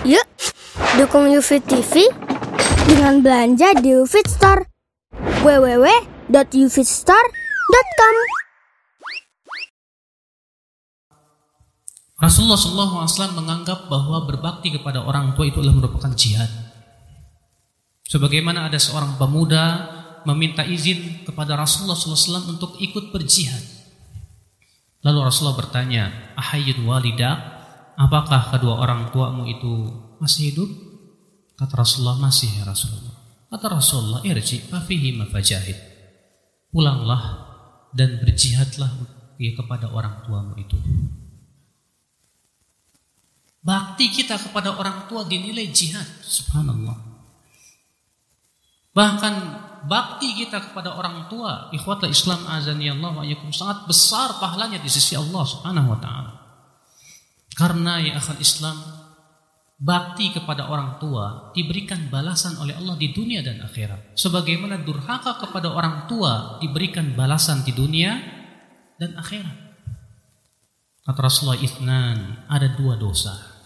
[0.00, 0.24] Yuk,
[0.96, 2.08] dukung UFIT TV
[2.88, 4.64] dengan belanja di UFIT Store.
[5.44, 8.16] www.ufitstore.com
[12.16, 16.48] Rasulullah SAW menganggap bahwa berbakti kepada orang tua itu adalah merupakan jihad.
[18.08, 19.84] Sebagaimana ada seorang pemuda
[20.24, 23.60] meminta izin kepada Rasulullah SAW untuk ikut berjihad.
[25.04, 27.59] Lalu Rasulullah bertanya, Ahayun walida,
[28.00, 30.70] apakah kedua orang tuamu itu masih hidup?
[31.60, 33.12] Kata Rasulullah, masih ya Rasulullah.
[33.52, 35.76] Kata Rasulullah, irji fafihi mafajahid.
[36.72, 37.50] Pulanglah
[37.92, 38.88] dan berjihadlah
[39.36, 40.80] ya kepada orang tuamu itu.
[43.60, 46.96] Bakti kita kepada orang tua dinilai jihad, subhanallah.
[48.96, 49.34] Bahkan
[49.84, 55.12] bakti kita kepada orang tua, ikhwatul Islam azani Allah wa sangat besar pahalanya di sisi
[55.12, 56.39] Allah Subhanahu wa taala.
[57.60, 58.80] Karena ya akhal Islam,
[59.76, 64.16] bakti kepada orang tua diberikan balasan oleh Allah di dunia dan akhirat.
[64.16, 68.16] Sebagaimana durhaka kepada orang tua diberikan balasan di dunia
[68.96, 69.76] dan akhirat.
[71.04, 73.60] Kata Rasulullah Ithnan, ada dua dosa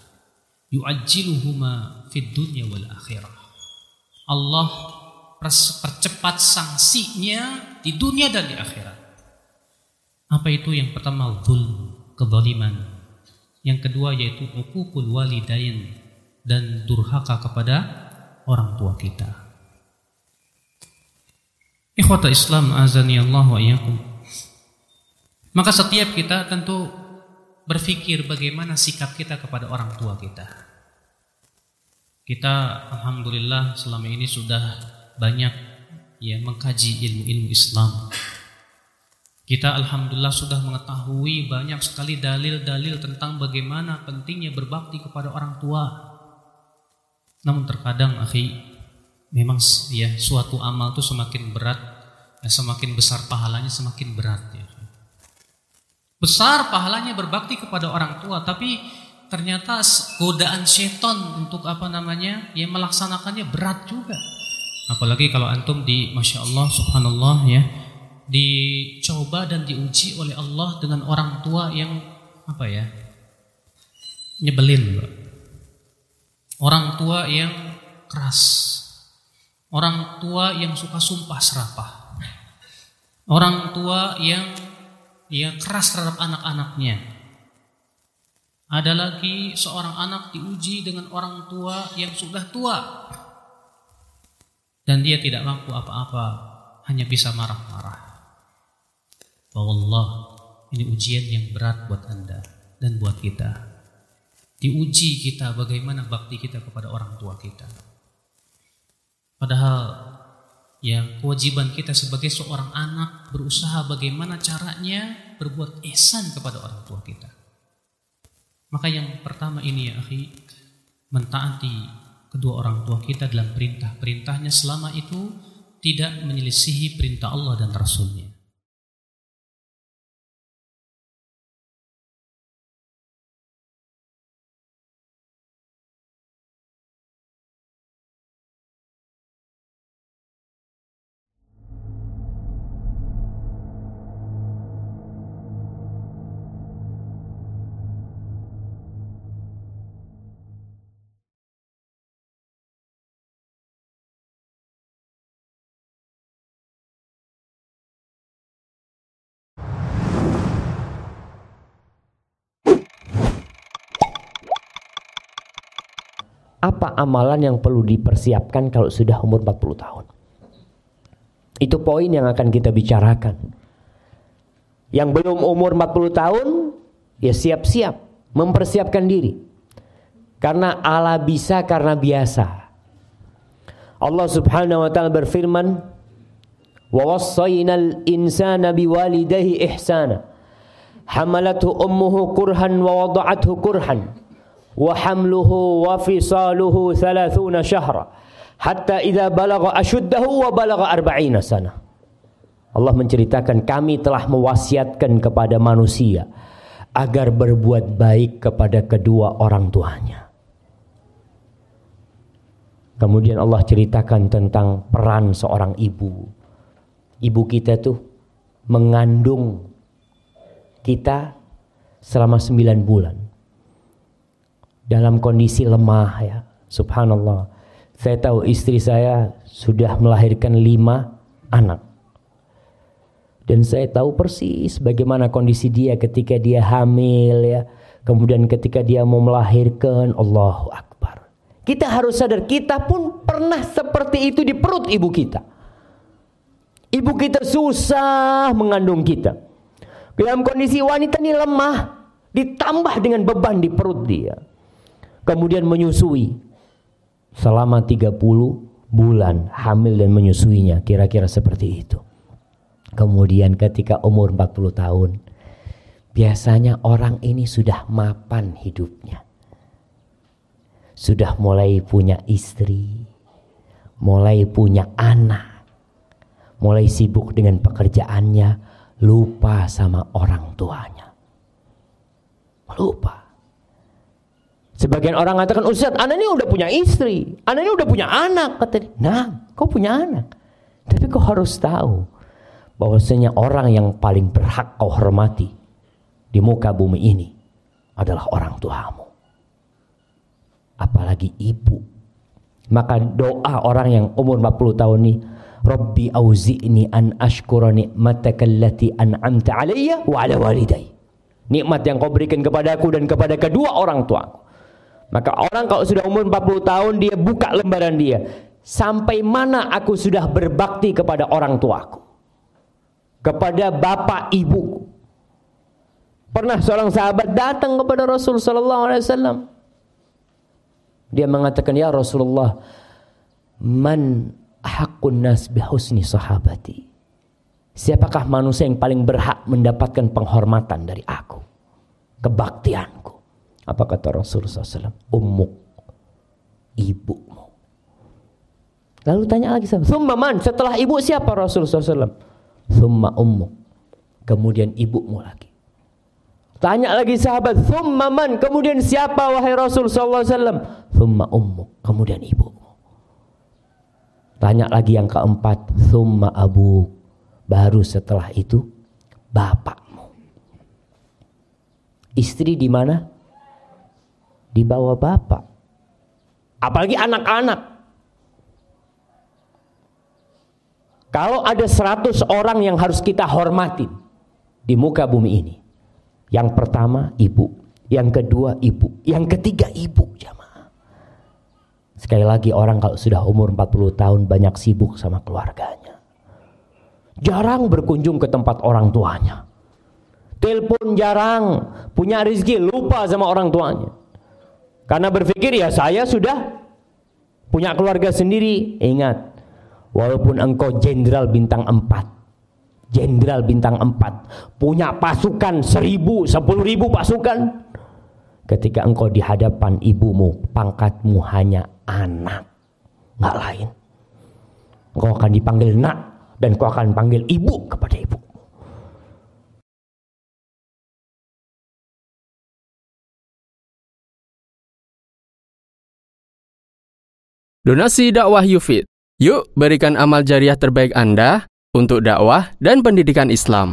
[0.74, 3.30] yu'ajjiluhuma fid dunya wal akhirah.
[4.26, 4.68] Allah
[5.78, 8.98] percepat sanksinya di dunia dan di akhirat.
[10.32, 12.93] Apa itu yang pertama zulm, kezaliman.
[13.64, 15.96] Yang kedua yaitu hukukul walidain
[16.44, 17.76] dan durhaka kepada
[18.44, 19.44] orang tua kita.
[21.96, 23.96] Ikhwata Islam azani Allah wa iyyakum.
[25.56, 26.90] Maka setiap kita tentu
[27.64, 30.44] berpikir bagaimana sikap kita kepada orang tua kita.
[32.24, 34.60] Kita alhamdulillah selama ini sudah
[35.16, 35.54] banyak
[36.20, 38.10] ya mengkaji ilmu-ilmu Islam.
[39.44, 45.84] Kita alhamdulillah sudah mengetahui banyak sekali dalil-dalil tentang bagaimana pentingnya berbakti kepada orang tua.
[47.44, 48.56] Namun terkadang akhi
[49.36, 49.60] memang
[49.92, 51.76] ya suatu amal itu semakin berat,
[52.40, 54.64] ya, semakin besar pahalanya semakin berat ya.
[56.16, 58.80] Besar pahalanya berbakti kepada orang tua, tapi
[59.28, 59.84] ternyata
[60.16, 64.16] godaan seton untuk apa namanya, ya melaksanakannya berat juga.
[64.88, 67.60] Apalagi kalau antum di Masya Allah, Subhanallah ya,
[68.28, 72.00] dicoba dan diuji oleh Allah dengan orang tua yang
[72.48, 72.84] apa ya,
[74.40, 75.04] nyebelin.
[76.62, 77.50] Orang tua yang
[78.06, 78.40] keras,
[79.74, 81.90] orang tua yang suka sumpah serapah,
[83.26, 84.54] orang tua yang
[85.28, 86.96] ia keras terhadap anak-anaknya.
[88.70, 92.76] Ada lagi seorang anak diuji dengan orang tua yang sudah tua.
[94.84, 96.24] Dan dia tidak mampu apa-apa,
[96.88, 98.03] hanya bisa marah-marah.
[99.62, 100.06] Allah,
[100.74, 102.42] ini ujian yang berat buat Anda
[102.82, 103.74] dan buat kita.
[104.58, 107.68] Diuji kita bagaimana bakti kita kepada orang tua kita.
[109.38, 109.82] Padahal
[110.82, 117.30] ya kewajiban kita sebagai seorang anak berusaha bagaimana caranya berbuat ihsan kepada orang tua kita.
[118.74, 120.34] Maka yang pertama ini ya akhi,
[121.14, 121.76] mentaati
[122.34, 125.30] kedua orang tua kita dalam perintah-perintahnya selama itu
[125.78, 128.33] tidak menyelisihi perintah Allah dan Rasulnya.
[166.64, 170.04] Apa amalan yang perlu dipersiapkan kalau sudah umur 40 tahun.
[171.60, 173.36] Itu poin yang akan kita bicarakan.
[174.88, 176.46] Yang belum umur 40 tahun,
[177.20, 178.00] ya siap-siap
[178.32, 179.36] mempersiapkan diri.
[180.40, 182.72] Karena Allah bisa karena biasa.
[184.00, 185.66] Allah Subhanahu wa taala berfirman,
[186.88, 190.24] "Wa wassaynal insana biwalidayhi ihsana."
[191.04, 192.80] Hamalathu ummuhu kurhan
[193.60, 194.23] kurhan
[194.74, 195.50] وحمله
[195.86, 198.04] hamluhu ثلاثون شهرا
[198.58, 201.72] حتى إذا بلغ idza وبلغ أربعين سنة
[202.74, 206.26] Allah menceritakan kami telah mewasiatkan kepada manusia
[206.90, 210.26] agar berbuat baik kepada kedua orang tuanya.
[212.98, 216.26] Kemudian Allah ceritakan tentang peran seorang ibu.
[217.22, 217.98] Ibu kita tuh
[218.66, 219.70] mengandung
[220.82, 221.34] kita
[222.02, 223.23] selama sembilan bulan
[224.88, 226.38] dalam kondisi lemah ya.
[226.68, 227.48] Subhanallah.
[227.94, 231.14] Saya tahu istri saya sudah melahirkan lima
[231.48, 231.80] anak.
[233.44, 237.62] Dan saya tahu persis bagaimana kondisi dia ketika dia hamil ya.
[238.04, 241.28] Kemudian ketika dia mau melahirkan, Allahu Akbar.
[241.64, 245.40] Kita harus sadar kita pun pernah seperti itu di perut ibu kita.
[246.92, 249.32] Ibu kita susah mengandung kita.
[250.14, 251.76] Dalam kondisi wanita ini lemah,
[252.36, 254.36] ditambah dengan beban di perut dia.
[255.24, 256.36] Kemudian menyusui
[257.32, 258.20] selama 30
[258.94, 261.98] bulan hamil dan menyusuinya, kira-kira seperti itu.
[262.94, 265.10] Kemudian ketika umur 40 tahun,
[266.14, 269.26] biasanya orang ini sudah mapan hidupnya.
[270.94, 273.02] Sudah mulai punya istri,
[273.98, 275.66] mulai punya anak,
[276.62, 278.48] mulai sibuk dengan pekerjaannya,
[279.02, 281.10] lupa sama orang tuanya.
[282.78, 283.23] Lupa.
[284.84, 288.60] Sebagian orang mengatakan, Ustaz, anak ini udah punya istri, anak ini udah punya anak.
[288.60, 290.36] Kata dia, nah, kau punya anak.
[290.84, 292.04] Tapi kau harus tahu,
[292.76, 295.48] bahwasanya orang yang paling berhak kau hormati
[296.28, 297.32] di muka bumi ini
[297.96, 299.08] adalah orang tuamu.
[300.76, 301.80] Apalagi ibu.
[302.68, 305.14] Maka doa orang yang umur 40 tahun ini,
[305.64, 310.84] Rabbi auzi'ni an ashkura ni'mataka allati an'amta alayya wa ala walidai.
[311.48, 314.44] Nikmat yang kau berikan kepadaku dan kepada kedua orang tuaku.
[315.12, 318.22] Maka orang kalau sudah umur 40 tahun dia buka lembaran dia.
[318.64, 322.04] Sampai mana aku sudah berbakti kepada orang tuaku
[323.24, 324.84] kepada bapak ibu.
[326.28, 329.36] Pernah seorang sahabat datang kepada Rasul sallallahu alaihi wasallam.
[331.14, 332.60] Dia mengatakan, "Ya Rasulullah,
[333.62, 336.90] man haqqun nas bihusni sahabati?"
[337.74, 341.42] Siapakah manusia yang paling berhak mendapatkan penghormatan dari aku?
[342.22, 343.13] Kebaktianku.
[343.64, 344.92] Apa kata Rasul SAW?
[345.08, 345.52] Ummuk.
[346.76, 347.44] Ibumu.
[349.04, 350.40] Lalu tanya lagi sama, Summa man?
[350.40, 352.08] Setelah ibu siapa Rasul SAW?
[352.72, 353.52] Thumma ummuk.
[354.24, 355.52] Kemudian ibumu lagi.
[356.56, 358.40] Tanya lagi sahabat, Thumma man?
[358.40, 360.58] Kemudian siapa wahai Rasul sallallahu alaihi wasallam?
[360.96, 361.68] Thumma ummuk.
[361.84, 362.64] Kemudian ibumu.
[364.40, 366.88] Tanya lagi yang keempat, Thumma abu.
[367.44, 368.64] Baru setelah itu
[369.28, 370.16] bapakmu.
[372.16, 373.13] Istri di mana?
[374.54, 375.42] Di bawah bapak.
[376.62, 377.60] Apalagi anak-anak.
[381.10, 383.86] Kalau ada 100 orang yang harus kita hormati
[384.62, 385.54] di muka bumi ini.
[386.32, 387.54] Yang pertama ibu,
[387.86, 390.66] yang kedua ibu, yang ketiga ibu jamaah.
[391.94, 396.02] Sekali lagi orang kalau sudah umur 40 tahun banyak sibuk sama keluarganya.
[397.22, 399.46] Jarang berkunjung ke tempat orang tuanya.
[400.42, 404.03] Telepon jarang, punya rezeki lupa sama orang tuanya.
[404.84, 406.60] Karena berpikir ya saya sudah
[407.48, 408.76] punya keluarga sendiri.
[408.84, 409.34] Ingat,
[409.94, 417.62] Walaupun engkau jenderal bintang 4 Jenderal bintang 4 Punya pasukan seribu, sepuluh ribu pasukan
[418.50, 422.42] Ketika engkau di hadapan ibumu Pangkatmu hanya anak
[423.22, 423.68] Nggak lain
[424.98, 425.96] Engkau akan dipanggil nak
[426.42, 428.18] Dan kau akan panggil ibu kepada ibu
[437.64, 438.84] Donasi dakwah Yufid
[439.16, 443.72] Yuk berikan amal jariah terbaik Anda untuk dakwah dan pendidikan Islam.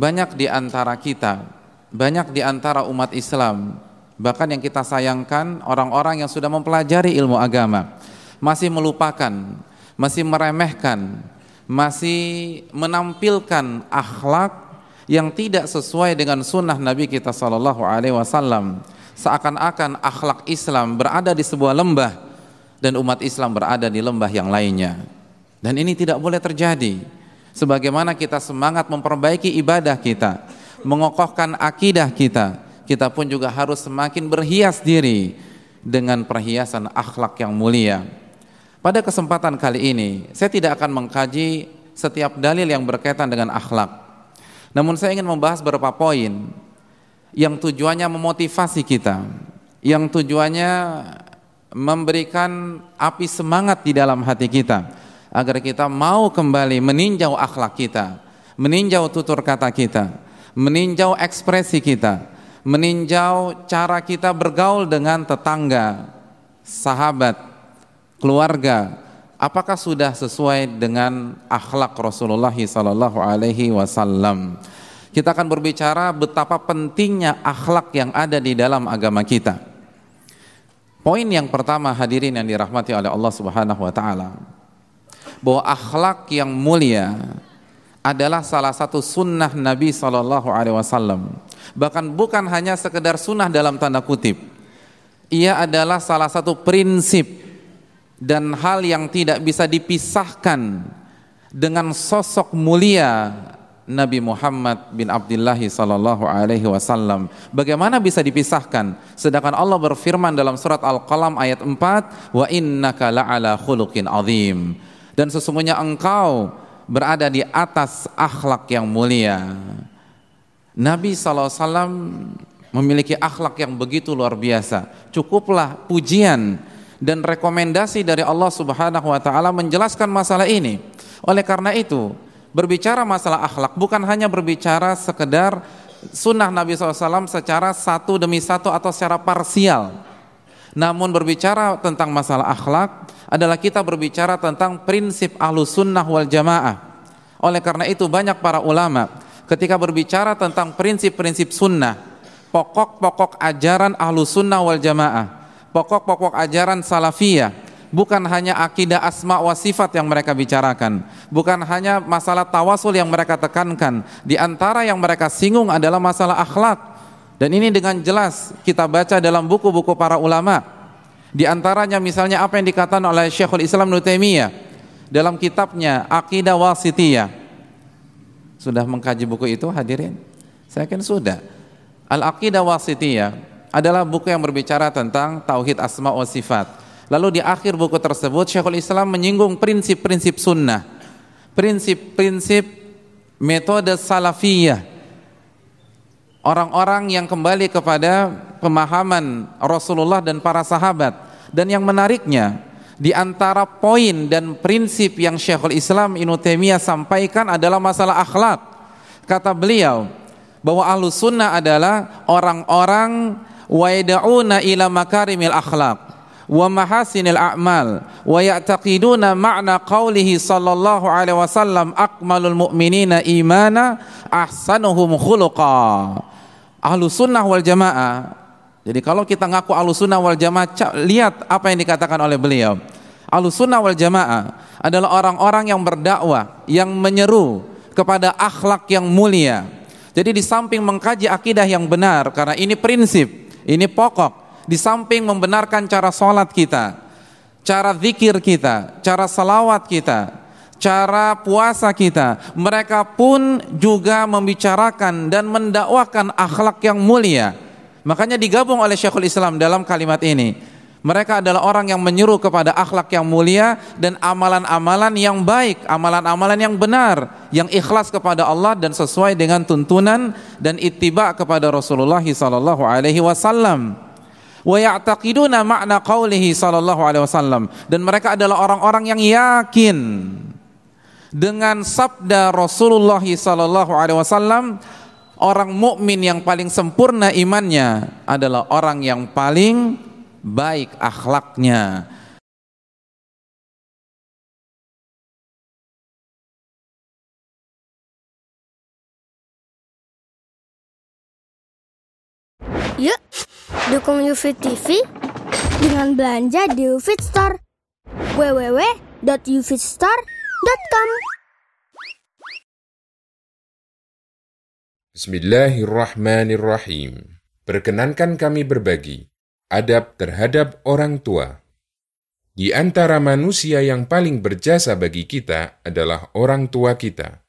[0.00, 1.44] Banyak di antara kita,
[1.92, 3.76] banyak di antara umat Islam,
[4.16, 8.00] bahkan yang kita sayangkan orang-orang yang sudah mempelajari ilmu agama
[8.40, 9.60] masih melupakan,
[10.00, 11.20] masih meremehkan,
[11.68, 18.80] masih menampilkan akhlak yang tidak sesuai dengan sunnah Nabi kita Shallallahu Alaihi Wasallam.
[19.12, 22.16] Seakan-akan akhlak Islam berada di sebuah lembah
[22.80, 24.96] dan umat Islam berada di lembah yang lainnya.
[25.60, 27.02] Dan ini tidak boleh terjadi.
[27.52, 30.46] Sebagaimana kita semangat memperbaiki ibadah kita
[30.86, 35.34] mengokohkan akidah kita kita pun juga harus semakin berhias diri
[35.82, 38.06] dengan perhiasan akhlak yang mulia
[38.78, 43.90] pada kesempatan kali ini saya tidak akan mengkaji setiap dalil yang berkaitan dengan akhlak.
[44.70, 46.46] Namun saya ingin membahas beberapa poin.
[47.34, 49.20] Yang tujuannya memotivasi kita,
[49.84, 50.72] yang tujuannya
[51.76, 54.88] memberikan api semangat di dalam hati kita.
[55.28, 58.24] Agar kita mau kembali meninjau akhlak kita,
[58.56, 60.08] meninjau tutur kata kita,
[60.56, 62.24] meninjau ekspresi kita,
[62.64, 66.08] meninjau cara kita bergaul dengan tetangga,
[66.64, 67.47] sahabat,
[68.18, 68.98] keluarga,
[69.38, 74.58] apakah sudah sesuai dengan akhlak Rasulullah sallallahu alaihi wasallam.
[75.08, 79.56] Kita akan berbicara betapa pentingnya akhlak yang ada di dalam agama kita.
[81.00, 84.36] Poin yang pertama hadirin yang dirahmati oleh Allah Subhanahu wa taala
[85.40, 87.16] bahwa akhlak yang mulia
[88.04, 91.32] adalah salah satu sunnah Nabi Shallallahu Alaihi Wasallam.
[91.72, 94.38] Bahkan bukan hanya sekedar sunnah dalam tanda kutip,
[95.28, 97.47] ia adalah salah satu prinsip
[98.18, 100.82] dan hal yang tidak bisa dipisahkan
[101.54, 103.30] dengan sosok mulia
[103.88, 107.32] Nabi Muhammad bin Abdullah sallallahu alaihi wasallam.
[107.48, 109.00] Bagaimana bisa dipisahkan?
[109.16, 114.76] Sedangkan Allah berfirman dalam surat Al-Qalam ayat 4, "Wa innaka la'ala khuluqin azim."
[115.16, 116.52] Dan sesungguhnya engkau
[116.84, 119.56] berada di atas akhlak yang mulia.
[120.76, 121.48] Nabi SAW
[122.70, 125.10] memiliki akhlak yang begitu luar biasa.
[125.10, 126.60] Cukuplah pujian
[126.98, 130.82] dan rekomendasi dari Allah Subhanahu wa taala menjelaskan masalah ini.
[131.22, 132.14] Oleh karena itu,
[132.50, 135.62] berbicara masalah akhlak bukan hanya berbicara sekedar
[136.14, 139.94] sunnah Nabi SAW secara satu demi satu atau secara parsial.
[140.74, 147.02] Namun berbicara tentang masalah akhlak adalah kita berbicara tentang prinsip ahlu sunnah wal jamaah.
[147.38, 149.06] Oleh karena itu banyak para ulama
[149.48, 151.96] ketika berbicara tentang prinsip-prinsip sunnah,
[152.52, 155.37] pokok-pokok ajaran ahlu sunnah wal jamaah,
[155.72, 157.52] pokok-pokok ajaran salafiyah,
[157.88, 163.36] bukan hanya akidah asma wa sifat yang mereka bicarakan, bukan hanya masalah tawasul yang mereka
[163.40, 164.04] tekankan.
[164.24, 167.00] Di antara yang mereka singgung adalah masalah akhlak.
[167.38, 170.58] Dan ini dengan jelas kita baca dalam buku-buku para ulama.
[171.30, 174.50] Di antaranya misalnya apa yang dikatakan oleh Syekhul Islam Ibnu Taimiyah
[175.06, 177.30] dalam kitabnya Aqidah Wasitiyah.
[178.58, 180.18] Sudah mengkaji buku itu hadirin?
[180.66, 181.38] Saya kan sudah.
[182.10, 187.96] Al-Aqidah Wasitiyah adalah buku yang berbicara tentang tauhid asma wa sifat Lalu di akhir buku
[187.96, 190.84] tersebut Syekhul Islam menyinggung prinsip-prinsip sunnah,
[191.56, 192.68] prinsip-prinsip
[193.40, 194.84] metode salafiyah.
[196.44, 198.28] Orang-orang yang kembali kepada
[198.60, 201.16] pemahaman Rasulullah dan para sahabat.
[201.48, 202.60] Dan yang menariknya,
[203.00, 208.60] di antara poin dan prinsip yang Syekhul Islam Ibnu Taimiyah sampaikan adalah masalah akhlak.
[209.24, 210.12] Kata beliau
[210.60, 216.08] bahwa ahlu sunnah adalah orang-orang waidauna ila makarimil akhlak
[216.48, 224.00] wa mahasinil a'mal wa ya'taqiduna ma'na qawlihi sallallahu alaihi wasallam akmalul mu'minina imana
[224.32, 226.16] ahsanuhum khuluqa.
[226.80, 228.32] Ahlu sunnah wal jamaah.
[228.88, 232.80] Jadi kalau kita ngaku ahlu sunnah wal jamaah lihat apa yang dikatakan oleh beliau.
[233.28, 237.60] Ahlu sunnah wal jamaah adalah orang-orang yang berdakwah yang menyeru
[237.92, 239.68] kepada akhlak yang mulia.
[240.16, 245.84] Jadi di samping mengkaji akidah yang benar karena ini prinsip ini pokok di samping membenarkan
[245.84, 246.96] cara sholat kita,
[247.60, 250.32] cara zikir kita, cara salawat kita,
[250.80, 257.52] cara puasa kita, mereka pun juga membicarakan dan mendakwakan akhlak yang mulia.
[258.08, 260.56] Makanya digabung oleh Syekhul Islam dalam kalimat ini.
[260.98, 266.74] Mereka adalah orang yang menyuruh kepada akhlak yang mulia dan amalan-amalan yang baik, amalan-amalan yang
[266.74, 273.22] benar, yang ikhlas kepada Allah dan sesuai dengan tuntunan dan ittiba kepada Rasulullah sallallahu alaihi
[273.22, 273.94] wasallam.
[274.66, 277.70] Wa ya'taqiduna makna qaulihi sallallahu alaihi wasallam.
[277.86, 279.96] Dan mereka adalah orang-orang yang yakin
[281.30, 284.82] dengan sabda Rasulullah sallallahu alaihi wasallam
[285.38, 290.08] orang mukmin yang paling sempurna imannya adalah orang yang paling
[290.48, 292.08] baik akhlaknya
[302.98, 303.22] Yuk,
[303.94, 304.98] dukung UFIT TV
[305.78, 307.62] dengan belanja di UFIT Store.
[308.34, 311.08] www.ufitstore.com
[315.14, 317.38] Bismillahirrahmanirrahim.
[317.62, 319.27] Perkenankan kami berbagi
[319.68, 321.64] adab terhadap orang tua.
[322.52, 327.46] Di antara manusia yang paling berjasa bagi kita adalah orang tua kita.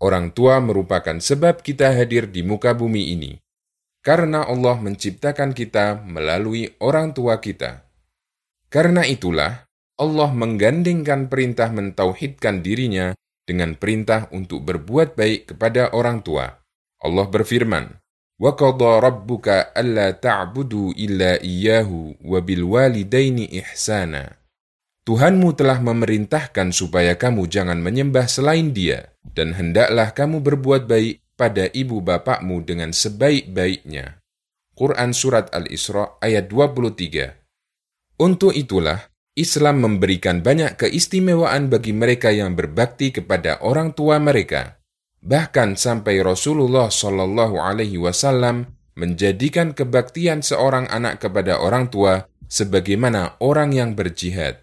[0.00, 3.32] Orang tua merupakan sebab kita hadir di muka bumi ini
[4.06, 7.90] karena Allah menciptakan kita melalui orang tua kita.
[8.70, 9.66] Karena itulah,
[9.98, 16.54] Allah menggandengkan perintah mentauhidkan dirinya dengan perintah untuk berbuat baik kepada orang tua.
[17.02, 17.98] Allah berfirman,
[18.41, 19.47] وَقَضَى رَبُّكَ
[19.77, 21.89] أَلَّا تَعْبُدُوا إِلَّا إِيَّهُ
[22.25, 24.41] وَبِالْوَالِدَيْنِ إِحْسَانًا
[25.01, 31.69] Tuhanmu telah memerintahkan supaya kamu jangan menyembah selain dia, dan hendaklah kamu berbuat baik pada
[31.73, 34.21] ibu bapakmu dengan sebaik-baiknya.
[34.77, 43.13] Quran Surat Al-Isra ayat 23 Untuk itulah, Islam memberikan banyak keistimewaan bagi mereka yang berbakti
[43.13, 44.74] kepada orang tua mereka.
[45.26, 53.74] Bahkan sampai Rasulullah Shallallahu Alaihi Wasallam menjadikan kebaktian seorang anak kepada orang tua sebagaimana orang
[53.74, 54.62] yang berjihad.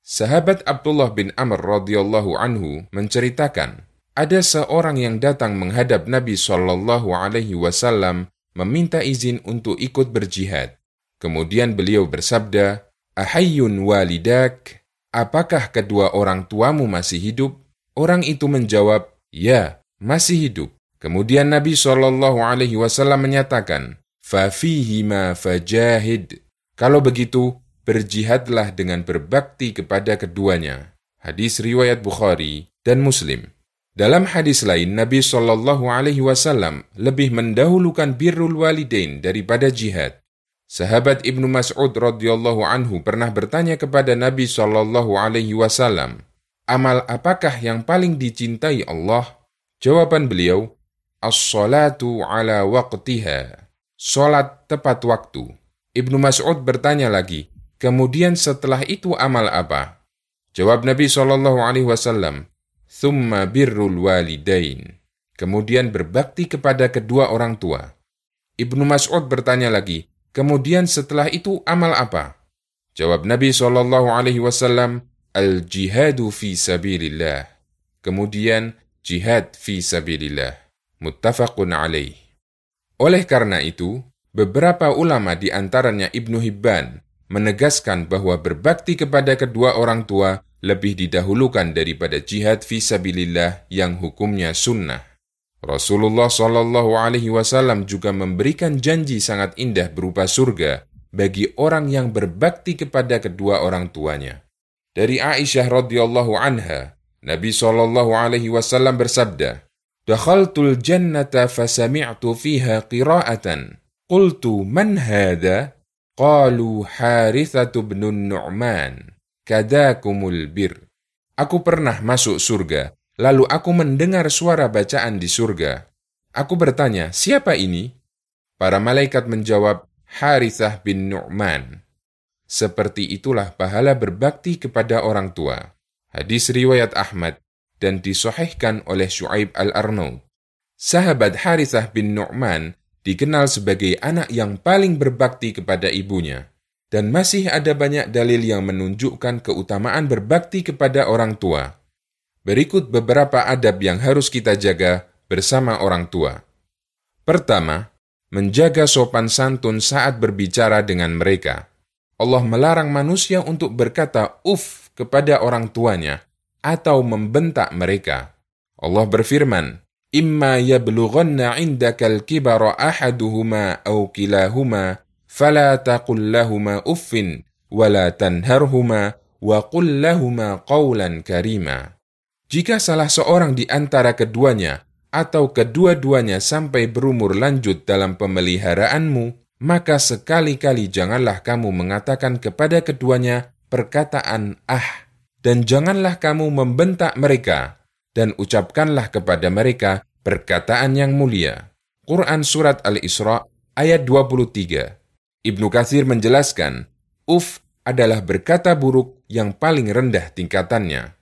[0.00, 3.84] Sahabat Abdullah bin Amr radhiyallahu anhu menceritakan,
[4.16, 10.80] ada seorang yang datang menghadap Nabi Shallallahu Alaihi Wasallam meminta izin untuk ikut berjihad.
[11.20, 14.80] Kemudian beliau bersabda, Ahayun walidak,
[15.12, 17.60] apakah kedua orang tuamu masih hidup?
[17.92, 20.70] Orang itu menjawab, ya, masih hidup.
[20.98, 26.42] Kemudian Nabi Shallallahu Alaihi Wasallam menyatakan, "Fafihima fajahid."
[26.74, 30.94] Kalau begitu, berjihadlah dengan berbakti kepada keduanya.
[31.22, 33.54] Hadis riwayat Bukhari dan Muslim.
[33.94, 40.22] Dalam hadis lain, Nabi Shallallahu Alaihi Wasallam lebih mendahulukan birrul walidain daripada jihad.
[40.68, 46.28] Sahabat Ibnu Mas'ud radhiyallahu anhu pernah bertanya kepada Nabi Shallallahu alaihi wasallam,
[46.68, 49.37] "Amal apakah yang paling dicintai Allah?"
[49.78, 50.74] Jawaban beliau,
[51.22, 55.58] "As-salatu ala waqtiha." Salat tepat waktu.
[55.94, 57.50] Ibnu Mas'ud bertanya lagi,
[57.82, 60.02] "Kemudian setelah itu amal apa?"
[60.54, 62.46] Jawab Nabi Shallallahu alaihi wasallam,
[62.86, 65.02] "Thumma birrul walidain."
[65.38, 67.94] Kemudian berbakti kepada kedua orang tua.
[68.58, 72.38] Ibnu Mas'ud bertanya lagi, Kemudian setelah itu amal apa?
[72.94, 77.48] Jawab Nabi Shallallahu Alaihi Wasallam, al jihadu fi sabilillah.
[78.06, 78.78] Kemudian
[79.08, 80.68] jihad fi sabilillah.
[81.00, 82.12] Muttafaqun alaih.
[83.00, 84.04] Oleh karena itu,
[84.36, 87.00] beberapa ulama di antaranya Ibnu Hibban
[87.32, 94.52] menegaskan bahwa berbakti kepada kedua orang tua lebih didahulukan daripada jihad fi sabilillah yang hukumnya
[94.52, 95.00] sunnah.
[95.64, 100.84] Rasulullah Shallallahu Alaihi Wasallam juga memberikan janji sangat indah berupa surga
[101.16, 104.44] bagi orang yang berbakti kepada kedua orang tuanya.
[104.92, 106.97] Dari Aisyah radhiyallahu anha,
[107.28, 109.68] Nabi Shallallahu Alaihi Wasallam bersabda,
[110.08, 113.76] "Dakhaltul jannata fasami'tu fiha qira'atan.
[114.08, 115.76] Qultu man hada?
[116.16, 119.12] Qalu Harithatu bin Nu'man.
[119.44, 120.88] Kadakumul bir."
[121.36, 125.90] Aku pernah masuk surga Lalu aku mendengar suara bacaan di surga.
[126.30, 127.90] Aku bertanya, siapa ini?
[128.54, 129.90] Para malaikat menjawab,
[130.22, 131.82] Harithah bin Nu'man.
[132.46, 135.58] Seperti itulah pahala berbakti kepada orang tua.
[136.08, 137.36] Hadis riwayat Ahmad
[137.78, 140.24] dan disohhkan oleh Shu'aib al-Arnaud.
[140.78, 146.48] Sahabat Harithah bin Nu'man dikenal sebagai anak yang paling berbakti kepada ibunya.
[146.88, 151.76] Dan masih ada banyak dalil yang menunjukkan keutamaan berbakti kepada orang tua.
[152.48, 156.40] Berikut beberapa adab yang harus kita jaga bersama orang tua.
[157.28, 157.92] Pertama,
[158.32, 161.68] menjaga sopan santun saat berbicara dengan mereka.
[162.16, 166.26] Allah melarang manusia untuk berkata "uf" kepada orang tuanya
[166.58, 168.34] atau membentak mereka.
[168.82, 169.78] Allah berfirman,
[170.10, 179.58] "Imma yablughanna 'indaka al-kibara ahaduhuma aw kilahuma fala taqul lahumā uffin wa la tanharhuma wa
[179.70, 181.94] qul lahumā qawlan karima."
[182.50, 184.82] Jika salah seorang di antara keduanya
[185.12, 194.60] atau kedua-duanya sampai berumur lanjut dalam pemeliharaanmu, maka sekali-kali janganlah kamu mengatakan kepada keduanya perkataan
[194.66, 195.08] ah,
[195.44, 197.84] dan janganlah kamu membentak mereka,
[198.16, 201.72] dan ucapkanlah kepada mereka perkataan yang mulia.
[202.08, 203.44] Quran Surat Al-Isra
[203.76, 206.90] ayat 23 Ibnu Kathir menjelaskan,
[207.30, 211.16] uf adalah berkata buruk yang paling rendah tingkatannya.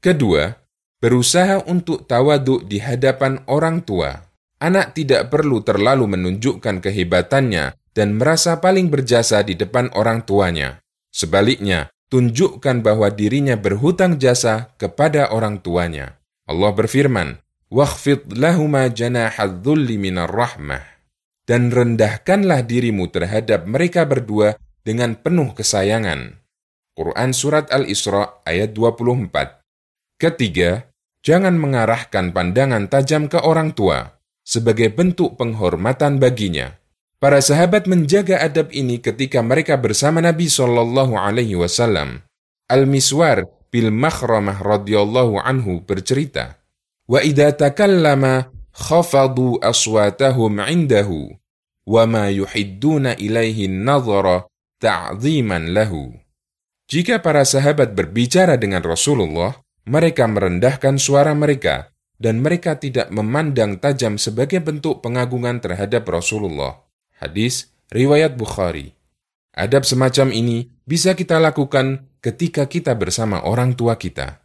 [0.00, 0.50] Kedua,
[0.98, 4.16] berusaha untuk tawaduk di hadapan orang tua.
[4.60, 10.82] Anak tidak perlu terlalu menunjukkan kehebatannya dan merasa paling berjasa di depan orang tuanya.
[11.10, 16.18] Sebaliknya, tunjukkan bahwa dirinya berhutang jasa kepada orang tuanya.
[16.46, 17.38] Allah berfirman,
[17.70, 20.82] "Wakhfid lahuma janahadz-dzulli minar rahmah."
[21.46, 24.54] Dan rendahkanlah dirimu terhadap mereka berdua
[24.86, 26.38] dengan penuh kesayangan.
[26.94, 29.62] Quran surat Al-Isra ayat 24.
[30.20, 30.90] Ketiga,
[31.26, 36.79] jangan mengarahkan pandangan tajam ke orang tua sebagai bentuk penghormatan baginya.
[37.20, 42.24] Para sahabat menjaga adab ini ketika mereka bersama Nabi Shallallahu Alaihi Wasallam.
[42.64, 46.56] Al Miswar bil Makhramah radhiyallahu anhu bercerita,
[47.04, 51.36] Wa idha takallama khafadu aswatahum indahu,
[51.84, 54.48] wa ma yuhidduna ilaihi nazara
[54.80, 56.16] ta'ziman lahu.
[56.88, 64.16] Jika para sahabat berbicara dengan Rasulullah, mereka merendahkan suara mereka, dan mereka tidak memandang tajam
[64.16, 66.89] sebagai bentuk pengagungan terhadap Rasulullah.
[67.20, 68.96] Hadis Riwayat Bukhari
[69.52, 74.40] Adab semacam ini bisa kita lakukan ketika kita bersama orang tua kita.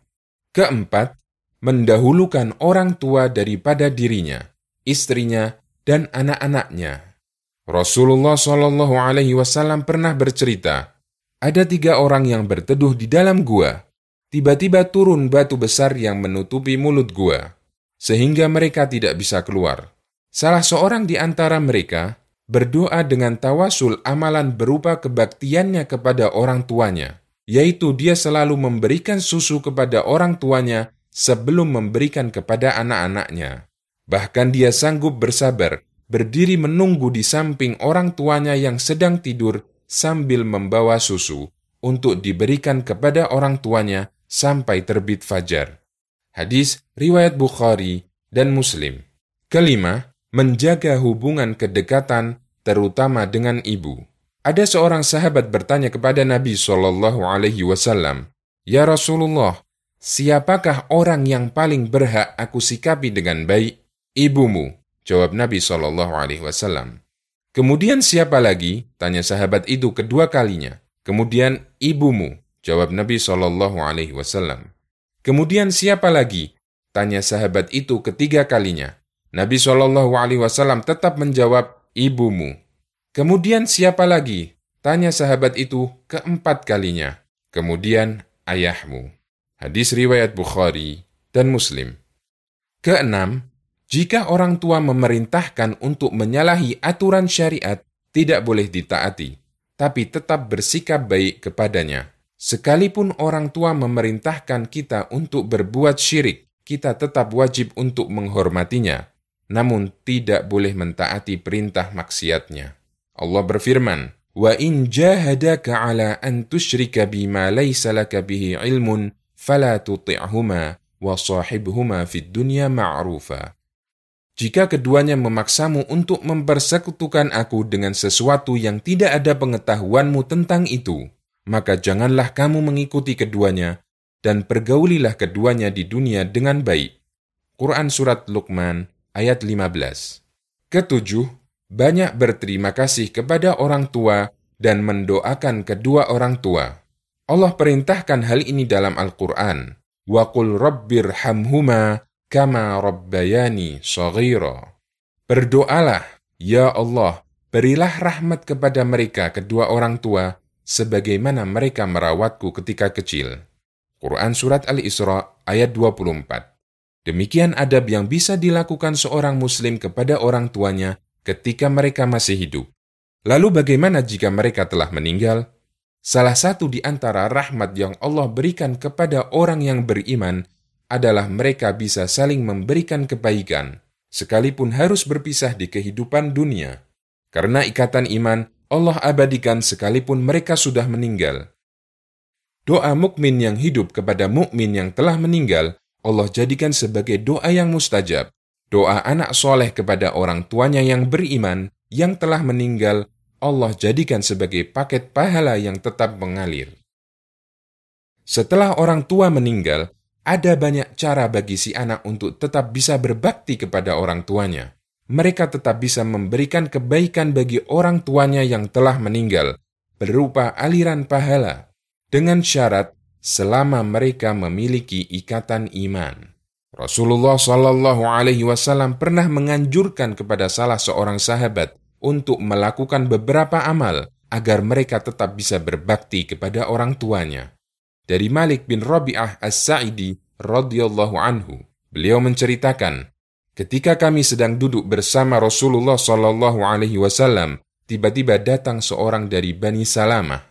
[0.52, 1.16] Keempat,
[1.64, 4.44] mendahulukan orang tua daripada dirinya,
[4.84, 5.56] istrinya,
[5.88, 7.16] dan anak-anaknya.
[7.64, 11.00] Rasulullah Shallallahu Alaihi Wasallam pernah bercerita,
[11.40, 13.88] ada tiga orang yang berteduh di dalam gua.
[14.28, 17.56] Tiba-tiba turun batu besar yang menutupi mulut gua,
[17.96, 19.96] sehingga mereka tidak bisa keluar.
[20.28, 27.94] Salah seorang di antara mereka berdoa dengan tawasul amalan berupa kebaktiannya kepada orang tuanya yaitu
[27.94, 33.70] dia selalu memberikan susu kepada orang tuanya sebelum memberikan kepada anak-anaknya.
[34.06, 40.98] Bahkan dia sanggup bersabar, berdiri menunggu di samping orang tuanya yang sedang tidur sambil membawa
[40.98, 41.50] susu
[41.82, 45.82] untuk diberikan kepada orang tuanya sampai terbit fajar.
[46.34, 49.06] Hadis riwayat Bukhari dan Muslim.
[49.48, 54.04] Kelima, menjaga hubungan kedekatan terutama dengan ibu.
[54.44, 58.28] Ada seorang sahabat bertanya kepada Nabi Shallallahu Alaihi Wasallam,
[58.68, 59.64] Ya Rasulullah,
[59.96, 63.80] siapakah orang yang paling berhak aku sikapi dengan baik?
[64.12, 64.76] Ibumu,
[65.08, 67.00] jawab Nabi Shallallahu Alaihi Wasallam.
[67.56, 68.92] Kemudian siapa lagi?
[69.00, 70.84] Tanya sahabat itu kedua kalinya.
[71.08, 74.76] Kemudian ibumu, jawab Nabi Shallallahu Alaihi Wasallam.
[75.24, 76.60] Kemudian siapa lagi?
[76.92, 79.00] Tanya sahabat itu ketiga kalinya.
[79.36, 82.56] Nabi Shallallahu Alaihi Wasallam tetap menjawab ibumu.
[83.12, 84.56] Kemudian siapa lagi?
[84.80, 87.20] Tanya sahabat itu keempat kalinya.
[87.52, 89.12] Kemudian ayahmu.
[89.60, 91.04] Hadis riwayat Bukhari
[91.36, 92.00] dan Muslim.
[92.80, 93.52] Keenam,
[93.92, 97.84] jika orang tua memerintahkan untuk menyalahi aturan syariat,
[98.16, 99.36] tidak boleh ditaati,
[99.76, 102.08] tapi tetap bersikap baik kepadanya.
[102.40, 109.15] Sekalipun orang tua memerintahkan kita untuk berbuat syirik, kita tetap wajib untuk menghormatinya,
[109.52, 112.78] namun tidak boleh mentaati perintah maksiatnya.
[113.16, 120.82] Allah berfirman, "Wa in jahadaka 'ala an tusyrika bima laysa laka bihi 'ilmun fala tuti'huma
[120.82, 123.56] wa sahibhuma fid dunya ma'rufa."
[124.36, 131.08] Jika keduanya memaksamu untuk mempersekutukan aku dengan sesuatu yang tidak ada pengetahuanmu tentang itu,
[131.48, 133.80] maka janganlah kamu mengikuti keduanya
[134.20, 137.00] dan pergaulilah keduanya di dunia dengan baik.
[137.56, 140.22] Quran Surat Luqman ayat 15
[140.70, 141.26] Ketujuh,
[141.72, 146.84] banyak berterima kasih kepada orang tua dan mendoakan kedua orang tua.
[147.26, 149.74] Allah perintahkan hal ini dalam Al-Quran.
[150.06, 154.78] Wa qul rabbirhamhuma kama rabbayani saghira.
[155.26, 156.06] Berdoalah,
[156.38, 163.42] Ya Allah, berilah rahmat kepada mereka kedua orang tua, sebagaimana mereka merawatku ketika kecil.
[163.98, 166.55] Quran Surat Al-Isra ayat 24
[167.06, 172.66] Demikian adab yang bisa dilakukan seorang muslim kepada orang tuanya ketika mereka masih hidup.
[173.30, 175.54] Lalu bagaimana jika mereka telah meninggal?
[176.02, 180.46] Salah satu di antara rahmat yang Allah berikan kepada orang yang beriman
[180.90, 183.82] adalah mereka bisa saling memberikan kebaikan,
[184.14, 186.86] sekalipun harus berpisah di kehidupan dunia.
[187.34, 191.54] Karena ikatan iman, Allah abadikan sekalipun mereka sudah meninggal.
[192.66, 198.30] Doa mukmin yang hidup kepada mukmin yang telah meninggal, Allah jadikan sebagai doa yang mustajab
[198.70, 203.08] doa anak soleh kepada orang tuanya yang beriman yang telah meninggal,
[203.40, 206.74] Allah jadikan sebagai paket pahala yang tetap mengalir.
[208.26, 209.94] Setelah orang tua meninggal,
[210.26, 214.74] ada banyak cara bagi si anak untuk tetap bisa berbakti kepada orang tuanya.
[215.06, 219.62] Mereka tetap bisa memberikan kebaikan bagi orang tuanya yang telah meninggal,
[220.02, 221.70] berupa aliran pahala,
[222.10, 222.95] dengan syarat
[223.26, 226.38] selama mereka memiliki ikatan iman.
[226.78, 231.74] Rasulullah Shallallahu Alaihi Wasallam pernah menganjurkan kepada salah seorang sahabat
[232.06, 237.58] untuk melakukan beberapa amal agar mereka tetap bisa berbakti kepada orang tuanya.
[238.06, 243.10] Dari Malik bin Rabi'ah As-Sa'idi radhiyallahu anhu, beliau menceritakan,
[243.58, 247.58] ketika kami sedang duduk bersama Rasulullah Shallallahu Alaihi Wasallam,
[247.90, 250.44] tiba-tiba datang seorang dari Bani Salamah.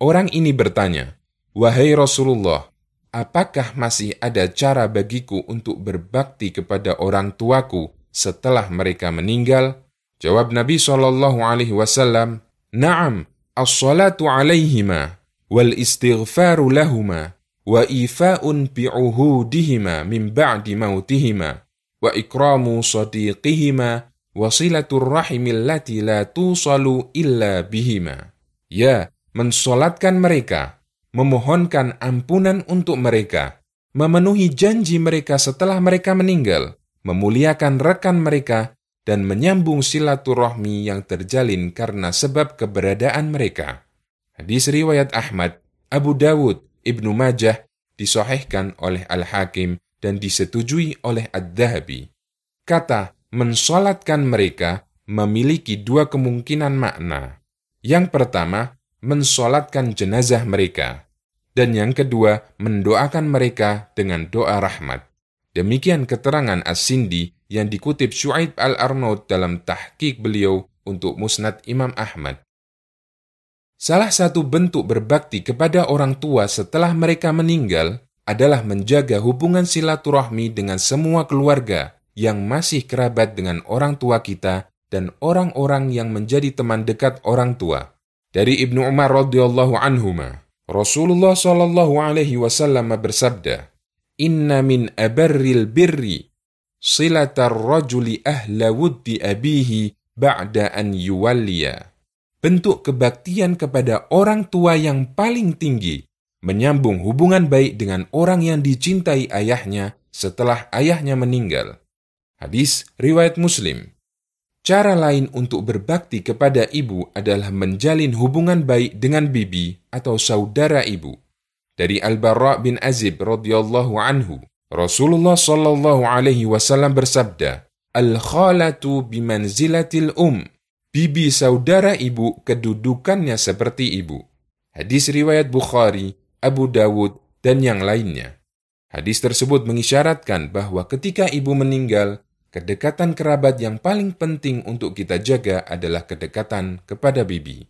[0.00, 1.18] Orang ini bertanya,
[1.54, 2.66] Wahai Rasulullah,
[3.14, 9.78] apakah masih ada cara bagiku untuk berbakti kepada orang tuaku setelah mereka meninggal?
[10.18, 12.42] Jawab Nabi Shallallahu Alaihi Wasallam,
[12.74, 21.62] Naam, as-salatu alaihima, wal istighfaru lahuma, wa ifa'un bi'uhudihima min ba'di mautihima,
[22.02, 28.34] wa ikramu sadiqihima, wa silatur rahimillati la tusalu illa bihima.
[28.66, 30.82] Ya, mensolatkan mereka,
[31.14, 33.62] memohonkan ampunan untuk mereka,
[33.94, 36.74] memenuhi janji mereka setelah mereka meninggal,
[37.06, 38.74] memuliakan rekan mereka,
[39.06, 43.86] dan menyambung silaturahmi yang terjalin karena sebab keberadaan mereka.
[44.34, 47.62] Hadis riwayat Ahmad, Abu Dawud, Ibnu Majah,
[47.94, 52.10] disohhkan oleh Al-Hakim dan disetujui oleh Ad-Dhahabi.
[52.66, 57.44] Kata mensolatkan mereka memiliki dua kemungkinan makna.
[57.84, 61.04] Yang pertama, mensolatkan jenazah mereka.
[61.54, 65.06] Dan yang kedua, mendoakan mereka dengan doa rahmat.
[65.54, 72.42] Demikian keterangan As-Sindi yang dikutip Shu'aib al-Arnaud dalam tahqiq beliau untuk musnad Imam Ahmad.
[73.78, 80.82] Salah satu bentuk berbakti kepada orang tua setelah mereka meninggal adalah menjaga hubungan silaturahmi dengan
[80.82, 87.22] semua keluarga yang masih kerabat dengan orang tua kita dan orang-orang yang menjadi teman dekat
[87.22, 87.93] orang tua.
[88.34, 93.70] Dari Ibnu Umar radhiyallahu anhuma, Rasulullah shallallahu alaihi wasallam bersabda,
[94.18, 96.34] "Inna min abarril birri
[96.82, 101.94] silatar rajuli ahla wuddi abihi ba'da an yuwalliya."
[102.42, 106.02] Bentuk kebaktian kepada orang tua yang paling tinggi
[106.42, 111.78] menyambung hubungan baik dengan orang yang dicintai ayahnya setelah ayahnya meninggal.
[112.34, 113.93] Hadis riwayat Muslim.
[114.64, 121.12] Cara lain untuk berbakti kepada ibu adalah menjalin hubungan baik dengan bibi atau saudara ibu.
[121.76, 124.40] Dari Al-Bara bin Azib radhiyallahu anhu,
[124.72, 130.40] Rasulullah sallallahu alaihi wasallam bersabda, "Al-khalatu bimanzilatil um."
[130.94, 134.22] Bibi saudara ibu kedudukannya seperti ibu.
[134.72, 138.36] Hadis riwayat Bukhari Abu Dawud, dan yang lainnya.
[138.92, 142.20] Hadis tersebut mengisyaratkan bahwa ketika ibu meninggal,
[142.54, 147.66] kedekatan kerabat yang paling penting untuk kita jaga adalah kedekatan kepada bibi.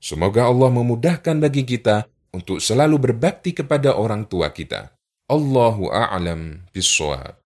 [0.00, 4.96] Semoga Allah memudahkan bagi kita untuk selalu berbakti kepada orang tua kita.
[5.28, 7.41] Allahu a'lam bishawab.